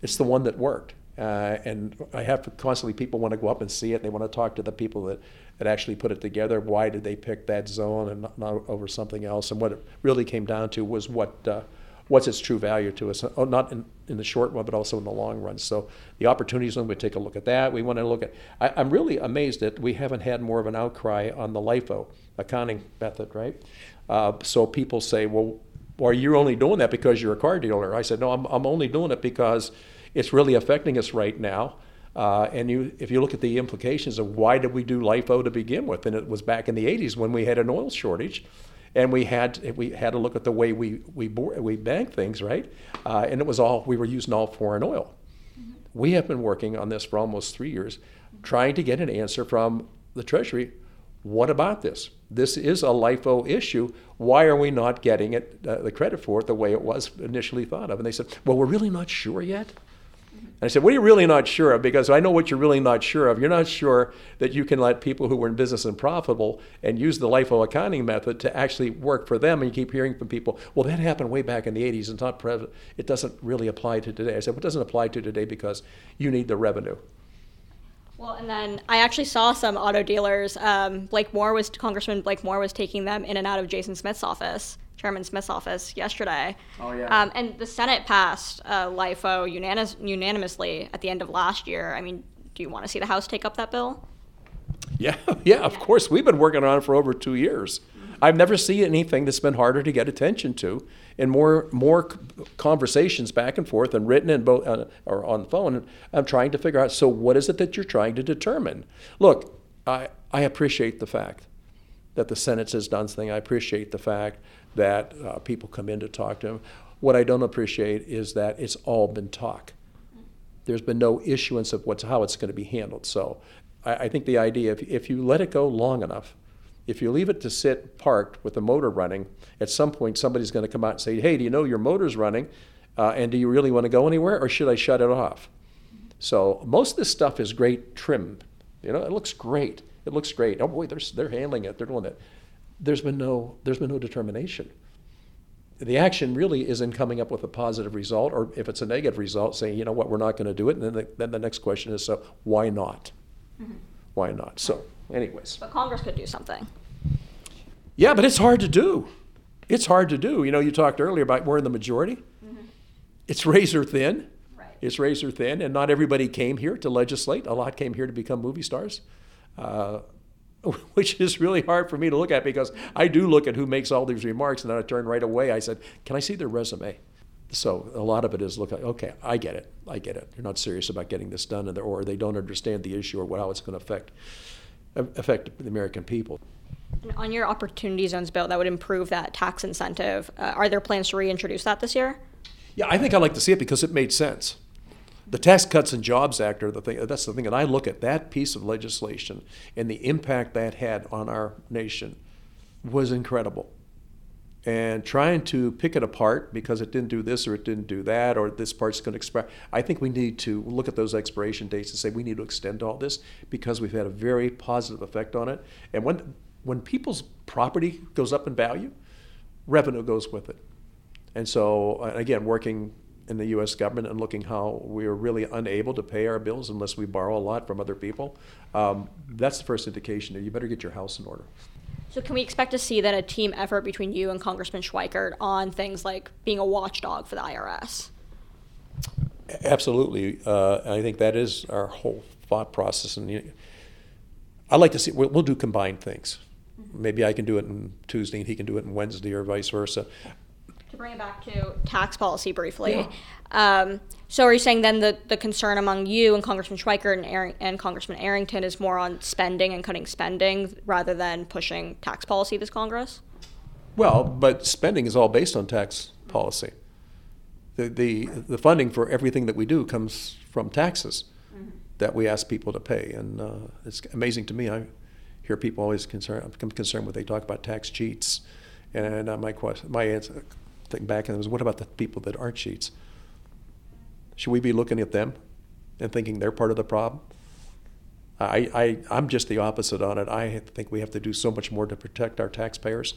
It's 0.00 0.16
the 0.16 0.22
one 0.22 0.44
that 0.44 0.56
worked. 0.56 0.94
Uh, 1.18 1.58
and 1.64 1.96
I 2.14 2.22
have 2.22 2.48
constantly 2.58 2.92
people 2.92 3.18
want 3.18 3.32
to 3.32 3.36
go 3.36 3.48
up 3.48 3.60
and 3.60 3.68
see 3.68 3.92
it. 3.92 4.04
They 4.04 4.08
want 4.08 4.22
to 4.24 4.34
talk 4.34 4.54
to 4.54 4.62
the 4.62 4.70
people 4.70 5.04
that, 5.06 5.20
that 5.58 5.66
actually 5.66 5.96
put 5.96 6.12
it 6.12 6.20
together. 6.20 6.60
Why 6.60 6.88
did 6.90 7.02
they 7.02 7.16
pick 7.16 7.48
that 7.48 7.68
zone 7.68 8.08
and 8.08 8.22
not, 8.22 8.38
not 8.38 8.62
over 8.68 8.86
something 8.86 9.24
else? 9.24 9.50
And 9.50 9.60
what 9.60 9.72
it 9.72 9.84
really 10.02 10.24
came 10.24 10.46
down 10.46 10.70
to 10.70 10.84
was 10.84 11.08
what 11.08 11.36
uh, 11.48 11.62
what's 12.08 12.26
its 12.26 12.40
true 12.40 12.58
value 12.58 12.90
to 12.92 13.10
us, 13.10 13.22
oh, 13.36 13.44
not 13.44 13.70
in, 13.70 13.84
in 14.08 14.16
the 14.16 14.24
short 14.24 14.52
run, 14.52 14.64
but 14.64 14.74
also 14.74 14.98
in 14.98 15.04
the 15.04 15.10
long 15.10 15.40
run. 15.40 15.58
So 15.58 15.88
the 16.18 16.26
opportunity 16.26 16.68
zone, 16.70 16.88
we 16.88 16.94
take 16.94 17.16
a 17.16 17.18
look 17.18 17.36
at 17.36 17.44
that. 17.44 17.72
We 17.72 17.82
want 17.82 17.98
to 17.98 18.06
look 18.06 18.22
at, 18.22 18.34
I, 18.60 18.80
am 18.80 18.90
really 18.90 19.18
amazed 19.18 19.60
that 19.60 19.78
we 19.78 19.94
haven't 19.94 20.20
had 20.20 20.42
more 20.42 20.58
of 20.58 20.66
an 20.66 20.74
outcry 20.74 21.30
on 21.36 21.52
the 21.52 21.60
LIFO 21.60 22.06
accounting 22.38 22.82
method, 23.00 23.34
right? 23.34 23.60
Uh, 24.08 24.32
so 24.42 24.66
people 24.66 25.00
say, 25.00 25.26
well, 25.26 25.60
are 26.02 26.12
you 26.12 26.36
only 26.36 26.56
doing 26.56 26.78
that 26.78 26.90
because 26.90 27.20
you're 27.20 27.34
a 27.34 27.36
car 27.36 27.58
dealer? 27.58 27.94
I 27.94 28.02
said, 28.02 28.20
no, 28.20 28.32
I'm, 28.32 28.46
I'm 28.46 28.66
only 28.66 28.88
doing 28.88 29.10
it 29.10 29.20
because 29.20 29.70
it's 30.14 30.32
really 30.32 30.54
affecting 30.54 30.96
us 30.96 31.12
right 31.12 31.38
now. 31.38 31.76
Uh, 32.16 32.48
and 32.52 32.70
you, 32.70 32.90
if 32.98 33.10
you 33.10 33.20
look 33.20 33.34
at 33.34 33.40
the 33.40 33.58
implications 33.58 34.18
of 34.18 34.34
why 34.34 34.58
did 34.58 34.72
we 34.72 34.82
do 34.82 35.00
LIFO 35.00 35.44
to 35.44 35.50
begin 35.50 35.86
with, 35.86 36.06
and 36.06 36.16
it 36.16 36.28
was 36.28 36.42
back 36.42 36.68
in 36.68 36.74
the 36.74 36.86
80s 36.86 37.16
when 37.16 37.32
we 37.32 37.44
had 37.44 37.58
an 37.58 37.68
oil 37.68 37.90
shortage, 37.90 38.44
and 38.94 39.12
we 39.12 39.24
had 39.24 39.76
we 39.76 39.90
had 39.90 40.10
to 40.10 40.18
look 40.18 40.36
at 40.36 40.44
the 40.44 40.52
way 40.52 40.72
we 40.72 41.00
we 41.14 41.28
we 41.28 41.76
bank 41.76 42.12
things, 42.12 42.42
right? 42.42 42.70
Uh, 43.04 43.26
and 43.28 43.40
it 43.40 43.46
was 43.46 43.60
all 43.60 43.84
we 43.86 43.96
were 43.96 44.04
using 44.04 44.34
all 44.34 44.46
foreign 44.46 44.82
oil. 44.82 45.14
Mm-hmm. 45.58 45.72
We 45.94 46.12
have 46.12 46.26
been 46.26 46.42
working 46.42 46.76
on 46.76 46.88
this 46.88 47.04
for 47.04 47.18
almost 47.18 47.54
three 47.54 47.70
years, 47.70 47.98
trying 48.42 48.74
to 48.74 48.82
get 48.82 49.00
an 49.00 49.10
answer 49.10 49.44
from 49.44 49.88
the 50.14 50.22
Treasury. 50.22 50.72
What 51.22 51.50
about 51.50 51.82
this? 51.82 52.10
This 52.30 52.56
is 52.56 52.82
a 52.82 52.86
LIFO 52.86 53.48
issue. 53.48 53.92
Why 54.16 54.44
are 54.44 54.56
we 54.56 54.70
not 54.70 55.02
getting 55.02 55.32
it 55.32 55.60
uh, 55.66 55.76
the 55.76 55.92
credit 55.92 56.22
for 56.22 56.40
it 56.40 56.46
the 56.46 56.54
way 56.54 56.72
it 56.72 56.82
was 56.82 57.10
initially 57.18 57.64
thought 57.64 57.90
of? 57.90 57.98
And 57.98 58.06
they 58.06 58.12
said, 58.12 58.26
"Well, 58.44 58.56
we're 58.56 58.66
really 58.66 58.90
not 58.90 59.10
sure 59.10 59.42
yet." 59.42 59.72
And 60.60 60.66
I 60.66 60.68
said, 60.68 60.82
What 60.82 60.90
are 60.90 60.94
you 60.94 61.00
really 61.00 61.26
not 61.26 61.46
sure 61.46 61.72
of? 61.72 61.82
Because 61.82 62.10
I 62.10 62.18
know 62.18 62.32
what 62.32 62.50
you're 62.50 62.58
really 62.58 62.80
not 62.80 63.04
sure 63.04 63.28
of. 63.28 63.38
You're 63.38 63.48
not 63.48 63.68
sure 63.68 64.12
that 64.38 64.54
you 64.54 64.64
can 64.64 64.80
let 64.80 65.00
people 65.00 65.28
who 65.28 65.36
were 65.36 65.46
in 65.46 65.54
business 65.54 65.84
and 65.84 65.96
profitable 65.96 66.60
and 66.82 66.98
use 66.98 67.20
the 67.20 67.28
LIFO 67.28 67.64
accounting 67.64 68.04
method 68.04 68.40
to 68.40 68.56
actually 68.56 68.90
work 68.90 69.28
for 69.28 69.38
them. 69.38 69.62
And 69.62 69.70
you 69.70 69.74
keep 69.84 69.92
hearing 69.92 70.18
from 70.18 70.26
people, 70.26 70.58
Well, 70.74 70.84
that 70.84 70.98
happened 70.98 71.30
way 71.30 71.42
back 71.42 71.68
in 71.68 71.74
the 71.74 71.84
80s. 71.84 72.10
It's 72.10 72.20
not 72.20 72.40
present. 72.40 72.70
It 72.96 73.06
doesn't 73.06 73.38
really 73.40 73.68
apply 73.68 74.00
to 74.00 74.12
today. 74.12 74.36
I 74.36 74.40
said, 74.40 74.54
Well, 74.54 74.60
doesn't 74.60 74.82
apply 74.82 75.08
to 75.08 75.22
today 75.22 75.44
because 75.44 75.84
you 76.16 76.30
need 76.30 76.48
the 76.48 76.56
revenue. 76.56 76.96
Well, 78.16 78.32
and 78.32 78.50
then 78.50 78.80
I 78.88 78.98
actually 78.98 79.26
saw 79.26 79.52
some 79.52 79.76
auto 79.76 80.02
dealers. 80.02 80.56
Um, 80.56 81.06
Blake 81.06 81.32
Moore 81.32 81.52
was 81.52 81.70
Congressman 81.70 82.22
Blake 82.22 82.42
Moore 82.42 82.58
was 82.58 82.72
taking 82.72 83.04
them 83.04 83.24
in 83.24 83.36
and 83.36 83.46
out 83.46 83.60
of 83.60 83.68
Jason 83.68 83.94
Smith's 83.94 84.24
office 84.24 84.76
Chairman 84.98 85.24
Smith's 85.24 85.48
office 85.48 85.96
yesterday. 85.96 86.56
Oh 86.80 86.92
yeah. 86.92 87.06
Um, 87.06 87.30
and 87.34 87.58
the 87.58 87.66
Senate 87.66 88.04
passed 88.04 88.60
uh, 88.64 88.88
LIFO 88.88 89.50
unanimous, 89.50 89.96
unanimously 90.00 90.90
at 90.92 91.00
the 91.00 91.08
end 91.08 91.22
of 91.22 91.30
last 91.30 91.66
year. 91.66 91.94
I 91.94 92.00
mean, 92.00 92.24
do 92.54 92.62
you 92.62 92.68
want 92.68 92.84
to 92.84 92.88
see 92.88 92.98
the 92.98 93.06
House 93.06 93.26
take 93.26 93.44
up 93.44 93.56
that 93.56 93.70
bill? 93.70 94.06
Yeah, 94.98 95.16
yeah, 95.44 95.60
of 95.60 95.78
course. 95.78 96.10
We've 96.10 96.24
been 96.24 96.38
working 96.38 96.64
on 96.64 96.78
it 96.78 96.84
for 96.84 96.94
over 96.94 97.14
two 97.14 97.34
years. 97.34 97.80
I've 98.20 98.36
never 98.36 98.56
seen 98.56 98.82
anything 98.82 99.24
that's 99.24 99.38
been 99.38 99.54
harder 99.54 99.82
to 99.84 99.92
get 99.92 100.08
attention 100.08 100.54
to, 100.54 100.86
and 101.16 101.30
more 101.30 101.68
more 101.70 102.08
conversations 102.56 103.30
back 103.30 103.56
and 103.56 103.68
forth 103.68 103.94
and 103.94 104.08
written 104.08 104.28
and 104.28 104.44
both 104.44 104.66
uh, 104.66 104.86
or 105.06 105.24
on 105.24 105.44
the 105.44 105.48
phone. 105.48 105.86
I'm 106.12 106.24
trying 106.24 106.50
to 106.50 106.58
figure 106.58 106.80
out. 106.80 106.90
So, 106.90 107.06
what 107.06 107.36
is 107.36 107.48
it 107.48 107.58
that 107.58 107.76
you're 107.76 107.84
trying 107.84 108.16
to 108.16 108.24
determine? 108.24 108.84
Look, 109.20 109.62
I 109.86 110.08
I 110.32 110.40
appreciate 110.40 110.98
the 110.98 111.06
fact 111.06 111.46
that 112.18 112.26
the 112.26 112.34
Senate 112.34 112.72
has 112.72 112.88
done 112.88 113.06
something. 113.06 113.30
I 113.30 113.36
appreciate 113.36 113.92
the 113.92 113.98
fact 113.98 114.40
that 114.74 115.14
uh, 115.24 115.38
people 115.38 115.68
come 115.68 115.88
in 115.88 116.00
to 116.00 116.08
talk 116.08 116.40
to 116.40 116.48
him. 116.48 116.60
What 116.98 117.14
I 117.14 117.22
don't 117.22 117.44
appreciate 117.44 118.02
is 118.08 118.34
that 118.34 118.58
it's 118.58 118.74
all 118.84 119.06
been 119.06 119.28
talk. 119.28 119.72
There's 120.64 120.80
been 120.80 120.98
no 120.98 121.22
issuance 121.24 121.72
of 121.72 121.86
what's 121.86 122.02
how 122.02 122.24
it's 122.24 122.34
going 122.34 122.48
to 122.48 122.54
be 122.54 122.64
handled. 122.64 123.06
So 123.06 123.40
I, 123.84 123.94
I 123.94 124.08
think 124.08 124.24
the 124.24 124.36
idea, 124.36 124.72
if, 124.72 124.82
if 124.82 125.08
you 125.08 125.24
let 125.24 125.40
it 125.40 125.52
go 125.52 125.68
long 125.68 126.02
enough, 126.02 126.34
if 126.88 127.00
you 127.00 127.12
leave 127.12 127.28
it 127.28 127.40
to 127.42 127.50
sit 127.50 127.98
parked 127.98 128.42
with 128.42 128.54
the 128.54 128.60
motor 128.60 128.90
running, 128.90 129.26
at 129.60 129.70
some 129.70 129.92
point 129.92 130.18
somebody's 130.18 130.50
going 130.50 130.66
to 130.66 130.72
come 130.72 130.82
out 130.82 130.92
and 130.94 131.00
say, 131.00 131.20
hey, 131.20 131.36
do 131.36 131.44
you 131.44 131.50
know 131.50 131.62
your 131.62 131.78
motor's 131.78 132.16
running? 132.16 132.48
Uh, 132.96 133.10
and 133.10 133.30
do 133.30 133.38
you 133.38 133.48
really 133.48 133.70
want 133.70 133.84
to 133.84 133.88
go 133.88 134.08
anywhere 134.08 134.40
or 134.40 134.48
should 134.48 134.68
I 134.68 134.74
shut 134.74 135.00
it 135.00 135.08
off? 135.08 135.48
So 136.18 136.60
most 136.66 136.92
of 136.92 136.96
this 136.96 137.12
stuff 137.12 137.38
is 137.38 137.52
great 137.52 137.94
trim. 137.94 138.40
You 138.82 138.92
know, 138.92 139.02
it 139.02 139.12
looks 139.12 139.32
great. 139.32 139.82
It 140.08 140.12
looks 140.12 140.32
great. 140.32 140.60
Oh 140.60 140.66
boy, 140.66 140.88
they're, 140.88 140.98
they're 141.14 141.28
handling 141.28 141.64
it. 141.64 141.78
They're 141.78 141.86
doing 141.86 142.04
it 142.04 142.18
there's 142.80 143.00
been 143.00 143.18
no 143.18 143.56
there's 143.64 143.78
been 143.78 143.90
no 143.90 143.98
determination. 143.98 144.70
The 145.78 145.96
action 145.96 146.34
really 146.34 146.68
is 146.68 146.80
in 146.80 146.92
coming 146.92 147.20
up 147.20 147.30
with 147.30 147.44
a 147.44 147.48
positive 147.48 147.94
result, 147.94 148.32
or 148.32 148.50
if 148.56 148.68
it's 148.68 148.82
a 148.82 148.86
negative 148.86 149.16
result, 149.16 149.54
saying, 149.54 149.78
you 149.78 149.84
know 149.84 149.92
what, 149.92 150.10
we're 150.10 150.16
not 150.16 150.36
going 150.36 150.48
to 150.48 150.54
do 150.54 150.70
it. 150.70 150.76
And 150.76 150.82
then 150.82 150.92
the, 150.92 151.08
then 151.16 151.30
the 151.30 151.38
next 151.38 151.60
question 151.60 151.92
is, 151.92 152.04
so 152.04 152.20
why 152.42 152.68
not? 152.68 153.12
Mm-hmm. 153.62 153.74
Why 154.14 154.32
not? 154.32 154.58
So, 154.58 154.82
anyways. 155.14 155.56
But 155.60 155.70
Congress 155.70 156.00
could 156.00 156.16
do 156.16 156.26
something. 156.26 156.66
Yeah, 157.94 158.12
but 158.14 158.24
it's 158.24 158.38
hard 158.38 158.58
to 158.58 158.66
do. 158.66 159.06
It's 159.68 159.86
hard 159.86 160.08
to 160.08 160.18
do. 160.18 160.42
You 160.42 160.50
know, 160.50 160.58
you 160.58 160.72
talked 160.72 161.00
earlier 161.00 161.22
about 161.22 161.44
we're 161.44 161.58
in 161.58 161.64
the 161.64 161.70
majority. 161.70 162.16
Mm-hmm. 162.44 162.66
It's 163.28 163.46
razor 163.46 163.84
thin. 163.84 164.26
Right. 164.56 164.66
It's 164.80 164.98
razor 164.98 165.30
thin, 165.30 165.62
and 165.62 165.72
not 165.72 165.90
everybody 165.90 166.26
came 166.26 166.56
here 166.56 166.76
to 166.76 166.90
legislate. 166.90 167.46
A 167.46 167.54
lot 167.54 167.76
came 167.76 167.94
here 167.94 168.08
to 168.08 168.12
become 168.12 168.42
movie 168.42 168.62
stars. 168.62 169.02
Uh, 169.58 170.00
which 170.94 171.20
is 171.20 171.40
really 171.40 171.62
hard 171.62 171.88
for 171.88 171.96
me 171.96 172.10
to 172.10 172.16
look 172.16 172.30
at 172.30 172.44
because 172.44 172.72
I 172.96 173.08
do 173.08 173.28
look 173.28 173.46
at 173.46 173.56
who 173.56 173.66
makes 173.66 173.92
all 173.92 174.04
these 174.04 174.24
remarks 174.24 174.62
and 174.62 174.70
then 174.70 174.78
I 174.78 174.82
turn 174.82 175.06
right 175.06 175.22
away. 175.22 175.52
I 175.52 175.60
said, 175.60 175.78
Can 176.04 176.16
I 176.16 176.20
see 176.20 176.34
their 176.34 176.48
resume? 176.48 176.98
So 177.50 177.90
a 177.94 178.02
lot 178.02 178.24
of 178.24 178.34
it 178.34 178.42
is 178.42 178.58
look 178.58 178.72
at, 178.72 178.80
okay, 178.80 179.14
I 179.22 179.38
get 179.38 179.54
it. 179.54 179.72
I 179.86 179.98
get 179.98 180.16
it. 180.16 180.30
They're 180.32 180.42
not 180.42 180.58
serious 180.58 180.90
about 180.90 181.08
getting 181.08 181.30
this 181.30 181.46
done 181.46 181.78
or 181.78 182.04
they 182.04 182.16
don't 182.16 182.36
understand 182.36 182.82
the 182.82 182.94
issue 182.94 183.20
or 183.20 183.38
how 183.38 183.50
it's 183.50 183.62
going 183.62 183.78
to 183.78 183.82
affect, 183.82 184.10
affect 184.94 185.56
the 185.58 185.68
American 185.68 186.04
people. 186.04 186.40
And 187.02 187.12
on 187.16 187.32
your 187.32 187.46
opportunity 187.46 188.06
zones 188.06 188.30
bill 188.30 188.48
that 188.48 188.58
would 188.58 188.66
improve 188.66 189.08
that 189.08 189.32
tax 189.32 189.64
incentive, 189.64 190.30
uh, 190.36 190.52
are 190.56 190.68
there 190.68 190.80
plans 190.80 191.08
to 191.10 191.16
reintroduce 191.16 191.64
that 191.64 191.80
this 191.80 191.94
year? 191.94 192.18
Yeah, 192.74 192.86
I 192.90 192.98
think 192.98 193.14
I'd 193.14 193.22
like 193.22 193.34
to 193.34 193.40
see 193.40 193.52
it 193.52 193.58
because 193.58 193.82
it 193.82 193.92
made 193.92 194.12
sense 194.12 194.56
the 195.30 195.38
Tax 195.38 195.64
Cuts 195.64 195.92
and 195.92 196.02
Jobs 196.02 196.40
Act 196.40 196.62
are 196.62 196.70
the 196.70 196.80
thing. 196.80 197.04
That's 197.06 197.26
the 197.26 197.32
thing, 197.32 197.46
and 197.46 197.54
I 197.54 197.64
look 197.64 197.86
at 197.86 198.00
that 198.00 198.30
piece 198.30 198.56
of 198.56 198.64
legislation 198.64 199.42
and 199.76 199.90
the 199.90 200.06
impact 200.06 200.54
that 200.54 200.74
had 200.74 201.06
on 201.12 201.28
our 201.28 201.54
nation 201.70 202.16
was 202.84 203.12
incredible. 203.12 203.70
And 204.66 205.04
trying 205.04 205.44
to 205.44 205.72
pick 205.72 205.96
it 205.96 206.02
apart 206.02 206.52
because 206.52 206.80
it 206.80 206.90
didn't 206.90 207.08
do 207.08 207.22
this 207.22 207.46
or 207.46 207.54
it 207.54 207.64
didn't 207.64 207.86
do 207.86 208.02
that 208.02 208.36
or 208.36 208.50
this 208.50 208.72
part's 208.72 209.00
going 209.00 209.12
to 209.12 209.16
expire. 209.16 209.48
I 209.72 209.82
think 209.82 210.00
we 210.00 210.10
need 210.10 210.38
to 210.40 210.62
look 210.62 210.88
at 210.88 210.96
those 210.96 211.14
expiration 211.14 211.68
dates 211.68 211.90
and 211.90 211.98
say 211.98 212.10
we 212.10 212.22
need 212.22 212.36
to 212.36 212.42
extend 212.42 212.82
all 212.82 212.96
this 212.96 213.20
because 213.50 213.80
we've 213.80 213.92
had 213.92 214.04
a 214.04 214.10
very 214.10 214.50
positive 214.50 215.00
effect 215.00 215.36
on 215.36 215.48
it. 215.48 215.64
And 215.92 216.04
when 216.04 216.34
when 216.64 216.80
people's 216.80 217.22
property 217.46 218.02
goes 218.14 218.32
up 218.32 218.46
in 218.46 218.54
value, 218.54 218.90
revenue 219.66 220.02
goes 220.02 220.30
with 220.30 220.50
it. 220.50 220.56
And 221.34 221.48
so, 221.48 221.94
uh, 222.02 222.12
again, 222.14 222.44
working 222.44 222.92
in 223.28 223.36
the 223.36 223.46
U.S. 223.46 223.74
government 223.74 224.06
and 224.06 224.20
looking 224.20 224.42
how 224.42 224.80
we 224.84 225.06
are 225.06 225.14
really 225.14 225.44
unable 225.44 225.94
to 225.94 226.02
pay 226.02 226.26
our 226.26 226.38
bills 226.38 226.70
unless 226.70 226.96
we 226.96 227.06
borrow 227.06 227.36
a 227.36 227.40
lot 227.40 227.66
from 227.66 227.80
other 227.80 227.94
people, 227.94 228.36
um, 228.74 229.08
that's 229.28 229.58
the 229.58 229.64
first 229.64 229.86
indication 229.86 230.34
that 230.34 230.42
you 230.42 230.50
better 230.50 230.66
get 230.66 230.82
your 230.82 230.92
house 230.92 231.18
in 231.18 231.26
order. 231.26 231.44
So 232.10 232.22
can 232.22 232.34
we 232.34 232.40
expect 232.40 232.70
to 232.70 232.78
see 232.78 233.00
then 233.00 233.14
a 233.14 233.22
team 233.22 233.52
effort 233.56 233.82
between 233.82 234.12
you 234.12 234.30
and 234.30 234.40
Congressman 234.40 234.82
Schweikert 234.82 235.34
on 235.40 235.70
things 235.70 236.04
like 236.04 236.30
being 236.44 236.58
a 236.58 236.64
watchdog 236.64 237.26
for 237.26 237.34
the 237.34 237.42
IRS? 237.42 238.10
Absolutely, 239.64 240.40
uh, 240.44 240.80
I 240.84 241.02
think 241.02 241.18
that 241.18 241.36
is 241.36 241.64
our 241.66 241.86
whole 241.86 242.24
thought 242.48 242.72
process, 242.72 243.16
and 243.16 243.30
you, 243.30 243.52
I 244.70 244.76
like 244.76 244.92
to 244.92 244.98
see 244.98 245.10
we'll, 245.10 245.30
we'll 245.30 245.42
do 245.42 245.54
combined 245.54 246.00
things. 246.00 246.38
Maybe 246.92 247.24
I 247.24 247.32
can 247.32 247.44
do 247.44 247.58
it 247.58 247.64
on 247.64 247.92
Tuesday, 248.08 248.38
and 248.38 248.46
he 248.46 248.54
can 248.54 248.66
do 248.66 248.78
it 248.78 248.84
on 248.84 248.94
Wednesday, 248.94 249.32
or 249.32 249.42
vice 249.42 249.68
versa. 249.70 250.06
To 250.90 250.96
bring 250.96 251.12
it 251.12 251.18
back 251.18 251.44
to 251.44 251.74
tax 251.84 252.16
policy 252.16 252.52
briefly, 252.52 252.92
yeah. 253.52 253.80
um, 253.82 254.00
so 254.28 254.44
are 254.44 254.52
you 254.52 254.58
saying 254.58 254.82
then 254.82 255.00
the, 255.00 255.18
the 255.28 255.36
concern 255.36 255.78
among 255.78 256.06
you 256.06 256.34
and 256.34 256.42
Congressman 256.42 256.78
Schweikert 256.78 257.22
and, 257.22 257.54
and 257.60 257.78
Congressman 257.78 258.18
Arrington 258.18 258.64
is 258.64 258.80
more 258.80 258.98
on 258.98 259.20
spending 259.20 259.74
and 259.74 259.84
cutting 259.84 260.06
spending 260.06 260.74
rather 260.86 261.14
than 261.14 261.44
pushing 261.44 261.96
tax 261.96 262.24
policy 262.24 262.56
this 262.56 262.70
Congress? 262.70 263.20
Well, 263.96 264.24
but 264.24 264.66
spending 264.66 265.06
is 265.06 265.16
all 265.16 265.28
based 265.28 265.56
on 265.56 265.66
tax 265.66 266.12
policy. 266.28 266.72
The, 267.76 267.88
the, 267.88 268.26
the 268.26 268.58
funding 268.58 268.90
for 268.90 269.08
everything 269.08 269.46
that 269.46 269.56
we 269.56 269.66
do 269.66 269.84
comes 269.84 270.36
from 270.50 270.70
taxes 270.70 271.24
mm-hmm. 271.54 271.70
that 271.98 272.14
we 272.14 272.28
ask 272.28 272.48
people 272.48 272.72
to 272.72 272.80
pay. 272.80 273.12
And 273.12 273.40
uh, 273.40 273.52
it's 273.84 274.02
amazing 274.12 274.46
to 274.46 274.54
me. 274.54 274.70
I 274.70 274.84
hear 275.42 275.56
people 275.56 275.84
always 275.84 276.06
concerned, 276.06 276.54
I'm 276.62 276.70
concerned 276.70 277.06
when 277.06 277.12
they 277.12 277.24
talk 277.24 277.42
about 277.42 277.62
tax 277.62 277.90
cheats. 277.90 278.42
And 278.94 279.28
uh, 279.28 279.36
my, 279.36 279.52
question, 279.52 279.90
my 279.90 280.04
answer, 280.04 280.44
thing 280.90 281.06
back 281.06 281.28
and 281.28 281.34
it 281.34 281.38
was, 281.38 281.48
what 281.48 281.60
about 281.60 281.78
the 281.78 281.86
people 281.86 282.22
that 282.22 282.36
aren't 282.36 282.56
cheats? 282.56 282.90
Should 284.36 284.50
we 284.50 284.60
be 284.60 284.72
looking 284.72 285.00
at 285.00 285.12
them 285.12 285.34
and 286.00 286.12
thinking 286.12 286.38
they're 286.38 286.52
part 286.52 286.70
of 286.70 286.76
the 286.76 286.84
problem? 286.84 287.20
I, 288.40 288.70
I, 288.72 288.98
I'm 289.10 289.28
just 289.28 289.48
the 289.48 289.58
opposite 289.58 290.00
on 290.00 290.16
it. 290.16 290.28
I 290.28 290.60
think 290.60 290.92
we 290.92 291.00
have 291.00 291.10
to 291.10 291.20
do 291.20 291.32
so 291.32 291.50
much 291.50 291.72
more 291.72 291.86
to 291.86 291.96
protect 291.96 292.40
our 292.40 292.48
taxpayers. 292.48 293.14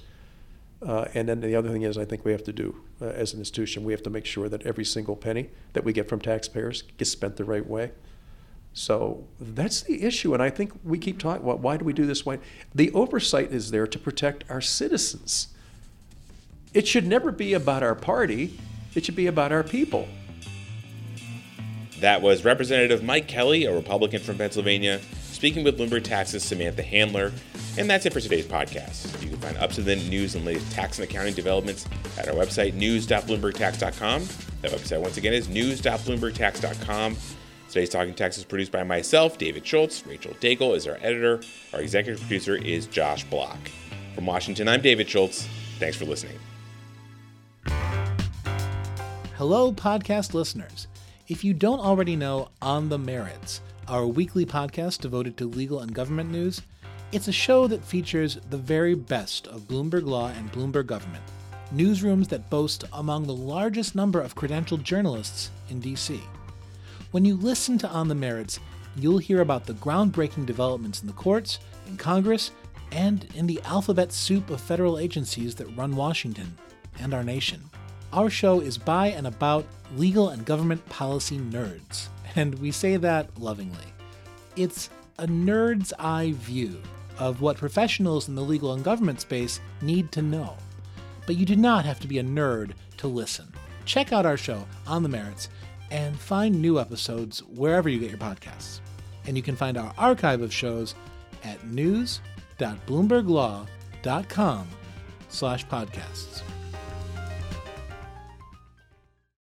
Uh, 0.82 1.06
and 1.14 1.30
then 1.30 1.42
the 1.42 1.56
other 1.56 1.70
thing 1.70 1.84
is, 1.84 1.96
I 1.96 2.06
think 2.06 2.26
we 2.26 2.32
have 2.32 2.44
to 2.46 2.54
do, 2.54 2.76
uh, 3.00 3.06
as 3.06 3.34
an 3.34 3.40
institution, 3.40 3.84
we 3.84 3.94
have 3.94 4.02
to 4.02 4.10
make 4.10 4.26
sure 4.26 4.50
that 4.50 4.64
every 4.64 4.84
single 4.84 5.16
penny 5.16 5.52
that 5.74 5.84
we 5.84 5.94
get 5.94 6.10
from 6.10 6.20
taxpayers 6.20 6.82
gets 6.98 7.12
spent 7.12 7.36
the 7.36 7.46
right 7.46 7.68
way. 7.68 7.92
So 8.74 9.28
that's 9.40 9.82
the 9.82 10.04
issue. 10.04 10.34
And 10.34 10.42
I 10.42 10.50
think 10.50 10.72
we 10.84 10.98
keep 10.98 11.20
talking, 11.20 11.46
well, 11.46 11.58
why 11.58 11.78
do 11.78 11.86
we 11.86 11.94
do 11.94 12.08
this 12.08 12.26
Why? 12.26 12.40
The 12.74 12.90
oversight 12.94 13.52
is 13.52 13.70
there 13.70 13.86
to 13.86 14.00
protect 14.00 14.44
our 14.50 14.62
citizens. 14.62 15.50
It 16.74 16.88
should 16.88 17.06
never 17.06 17.32
be 17.32 17.54
about 17.54 17.84
our 17.84 17.96
party, 17.96 18.58
it 18.96 19.06
should 19.06 19.16
be 19.16 19.28
about 19.28 19.52
our 19.52 19.64
people. 19.64 20.08
That 22.00 22.22
was 22.22 22.44
Representative 22.44 23.04
Mike 23.04 23.28
Kelly, 23.28 23.66
a 23.66 23.76
Republican 23.76 24.22
from 24.22 24.38
Pennsylvania, 24.38 25.00
speaking 25.22 25.64
with 25.64 25.78
Bloomberg 25.78 26.04
Tax's 26.04 26.44
Samantha 26.44 26.82
Handler. 26.82 27.32
And 27.78 27.90
that's 27.90 28.06
it 28.06 28.14
for 28.14 28.20
today's 28.20 28.46
podcast. 28.46 29.22
You 29.22 29.30
can 29.30 29.38
find 29.38 29.58
up 29.58 29.72
to 29.74 29.82
the 29.82 29.96
news 29.96 30.36
and 30.36 30.44
latest 30.44 30.72
tax 30.72 30.98
and 30.98 31.08
accounting 31.08 31.34
developments 31.34 31.86
at 32.18 32.28
our 32.28 32.34
website, 32.34 32.74
news.bloombergtax.com. 32.74 34.28
That 34.62 34.72
website, 34.72 35.02
once 35.02 35.18
again, 35.18 35.34
is 35.34 35.48
news.bloombergtax.com. 35.50 37.18
Today's 37.68 37.90
Talking 37.90 38.14
Tax 38.14 38.38
is 38.38 38.44
produced 38.44 38.72
by 38.72 38.84
myself, 38.84 39.38
David 39.38 39.66
Schultz. 39.66 40.06
Rachel 40.06 40.34
Daigle 40.42 40.76
is 40.76 40.88
our 40.88 40.98
editor. 41.02 41.42
Our 41.74 41.82
executive 41.82 42.20
producer 42.20 42.56
is 42.56 42.86
Josh 42.88 43.24
Block. 43.26 43.60
From 44.16 44.26
Washington, 44.26 44.68
I'm 44.68 44.82
David 44.82 45.08
Schultz. 45.08 45.48
Thanks 45.80 45.98
for 45.98 46.06
listening. 46.06 46.38
Hello, 49.42 49.72
podcast 49.72 50.36
listeners. 50.36 50.86
If 51.28 51.44
you 51.44 51.52
don't 51.56 51.80
already 51.80 52.16
know 52.16 52.50
On 52.62 52.90
the 52.90 53.00
Merits, 53.00 53.62
our 53.88 54.06
weekly 54.06 54.46
podcast 54.46 55.00
devoted 55.00 55.36
to 55.38 55.46
legal 55.46 55.80
and 55.80 55.96
government 55.96 56.30
news, 56.30 56.62
it's 57.12 57.28
a 57.28 57.32
show 57.32 57.66
that 57.66 57.84
features 57.84 58.38
the 58.52 58.58
very 58.60 58.94
best 58.94 59.48
of 59.48 59.68
Bloomberg 59.68 60.06
Law 60.06 60.28
and 60.28 60.52
Bloomberg 60.52 60.86
Government, 60.86 61.24
newsrooms 61.74 62.28
that 62.28 62.52
boast 62.52 62.84
among 62.94 63.26
the 63.26 63.34
largest 63.34 63.96
number 63.96 64.22
of 64.22 64.36
credentialed 64.36 64.84
journalists 64.84 65.50
in 65.72 65.82
DC. 65.82 66.22
When 67.10 67.26
you 67.26 67.36
listen 67.36 67.80
to 67.80 67.90
On 67.90 68.08
the 68.08 68.14
Merits, 68.14 68.60
you'll 68.96 69.18
hear 69.18 69.42
about 69.42 69.66
the 69.66 69.74
groundbreaking 69.74 70.46
developments 70.46 71.02
in 71.02 71.08
the 71.08 71.14
courts, 71.14 71.58
in 71.88 71.98
Congress, 71.98 72.52
and 72.92 73.26
in 73.34 73.48
the 73.48 73.60
alphabet 73.64 74.14
soup 74.14 74.52
of 74.52 74.62
federal 74.62 75.00
agencies 75.00 75.56
that 75.56 75.76
run 75.76 75.96
Washington 75.96 76.56
and 77.00 77.12
our 77.12 77.24
nation. 77.24 77.72
Our 78.14 78.30
show 78.30 78.60
is 78.60 78.78
by 78.78 79.08
and 79.08 79.26
about 79.26 79.66
legal 79.96 80.30
and 80.30 80.46
government 80.46 80.88
policy 80.90 81.38
nerds, 81.38 82.10
and 82.36 82.60
we 82.60 82.72
say 82.72 82.98
that 82.98 83.40
lovingly. 83.40 83.86
It's 84.58 84.90
a 85.18 85.28
nerd's 85.28 85.94
eye 85.98 86.34
view 86.36 86.82
of 87.18 87.40
what 87.40 87.56
professionals 87.56 88.28
in 88.28 88.36
the 88.36 88.42
legal 88.42 88.74
and 88.74 88.84
government 88.84 89.22
space 89.22 89.62
need 89.82 90.12
to 90.12 90.22
know. 90.22 90.58
But 91.26 91.38
you 91.38 91.46
do 91.46 91.56
not 91.56 91.86
have 91.86 92.02
to 92.02 92.08
be 92.08 92.20
a 92.20 92.24
nerd 92.24 92.74
to 92.98 93.08
listen. 93.08 93.48
Check 93.86 94.12
out 94.12 94.26
our 94.26 94.38
show, 94.38 94.68
On 94.88 95.04
the 95.04 95.10
Merits, 95.10 95.48
and 95.90 96.20
find 96.20 96.62
new 96.62 96.82
episodes 96.82 97.42
wherever 97.44 97.88
you 97.88 98.00
get 98.00 98.10
your 98.10 98.20
podcasts. 98.20 98.82
And 99.26 99.38
you 99.38 99.44
can 99.44 99.56
find 99.56 99.78
our 99.78 99.94
archive 99.98 100.42
of 100.42 100.54
shows 100.54 100.96
at 101.44 101.66
news.bloomberglaw.com 101.68 104.68
slash 105.30 105.66
podcasts. 105.68 106.42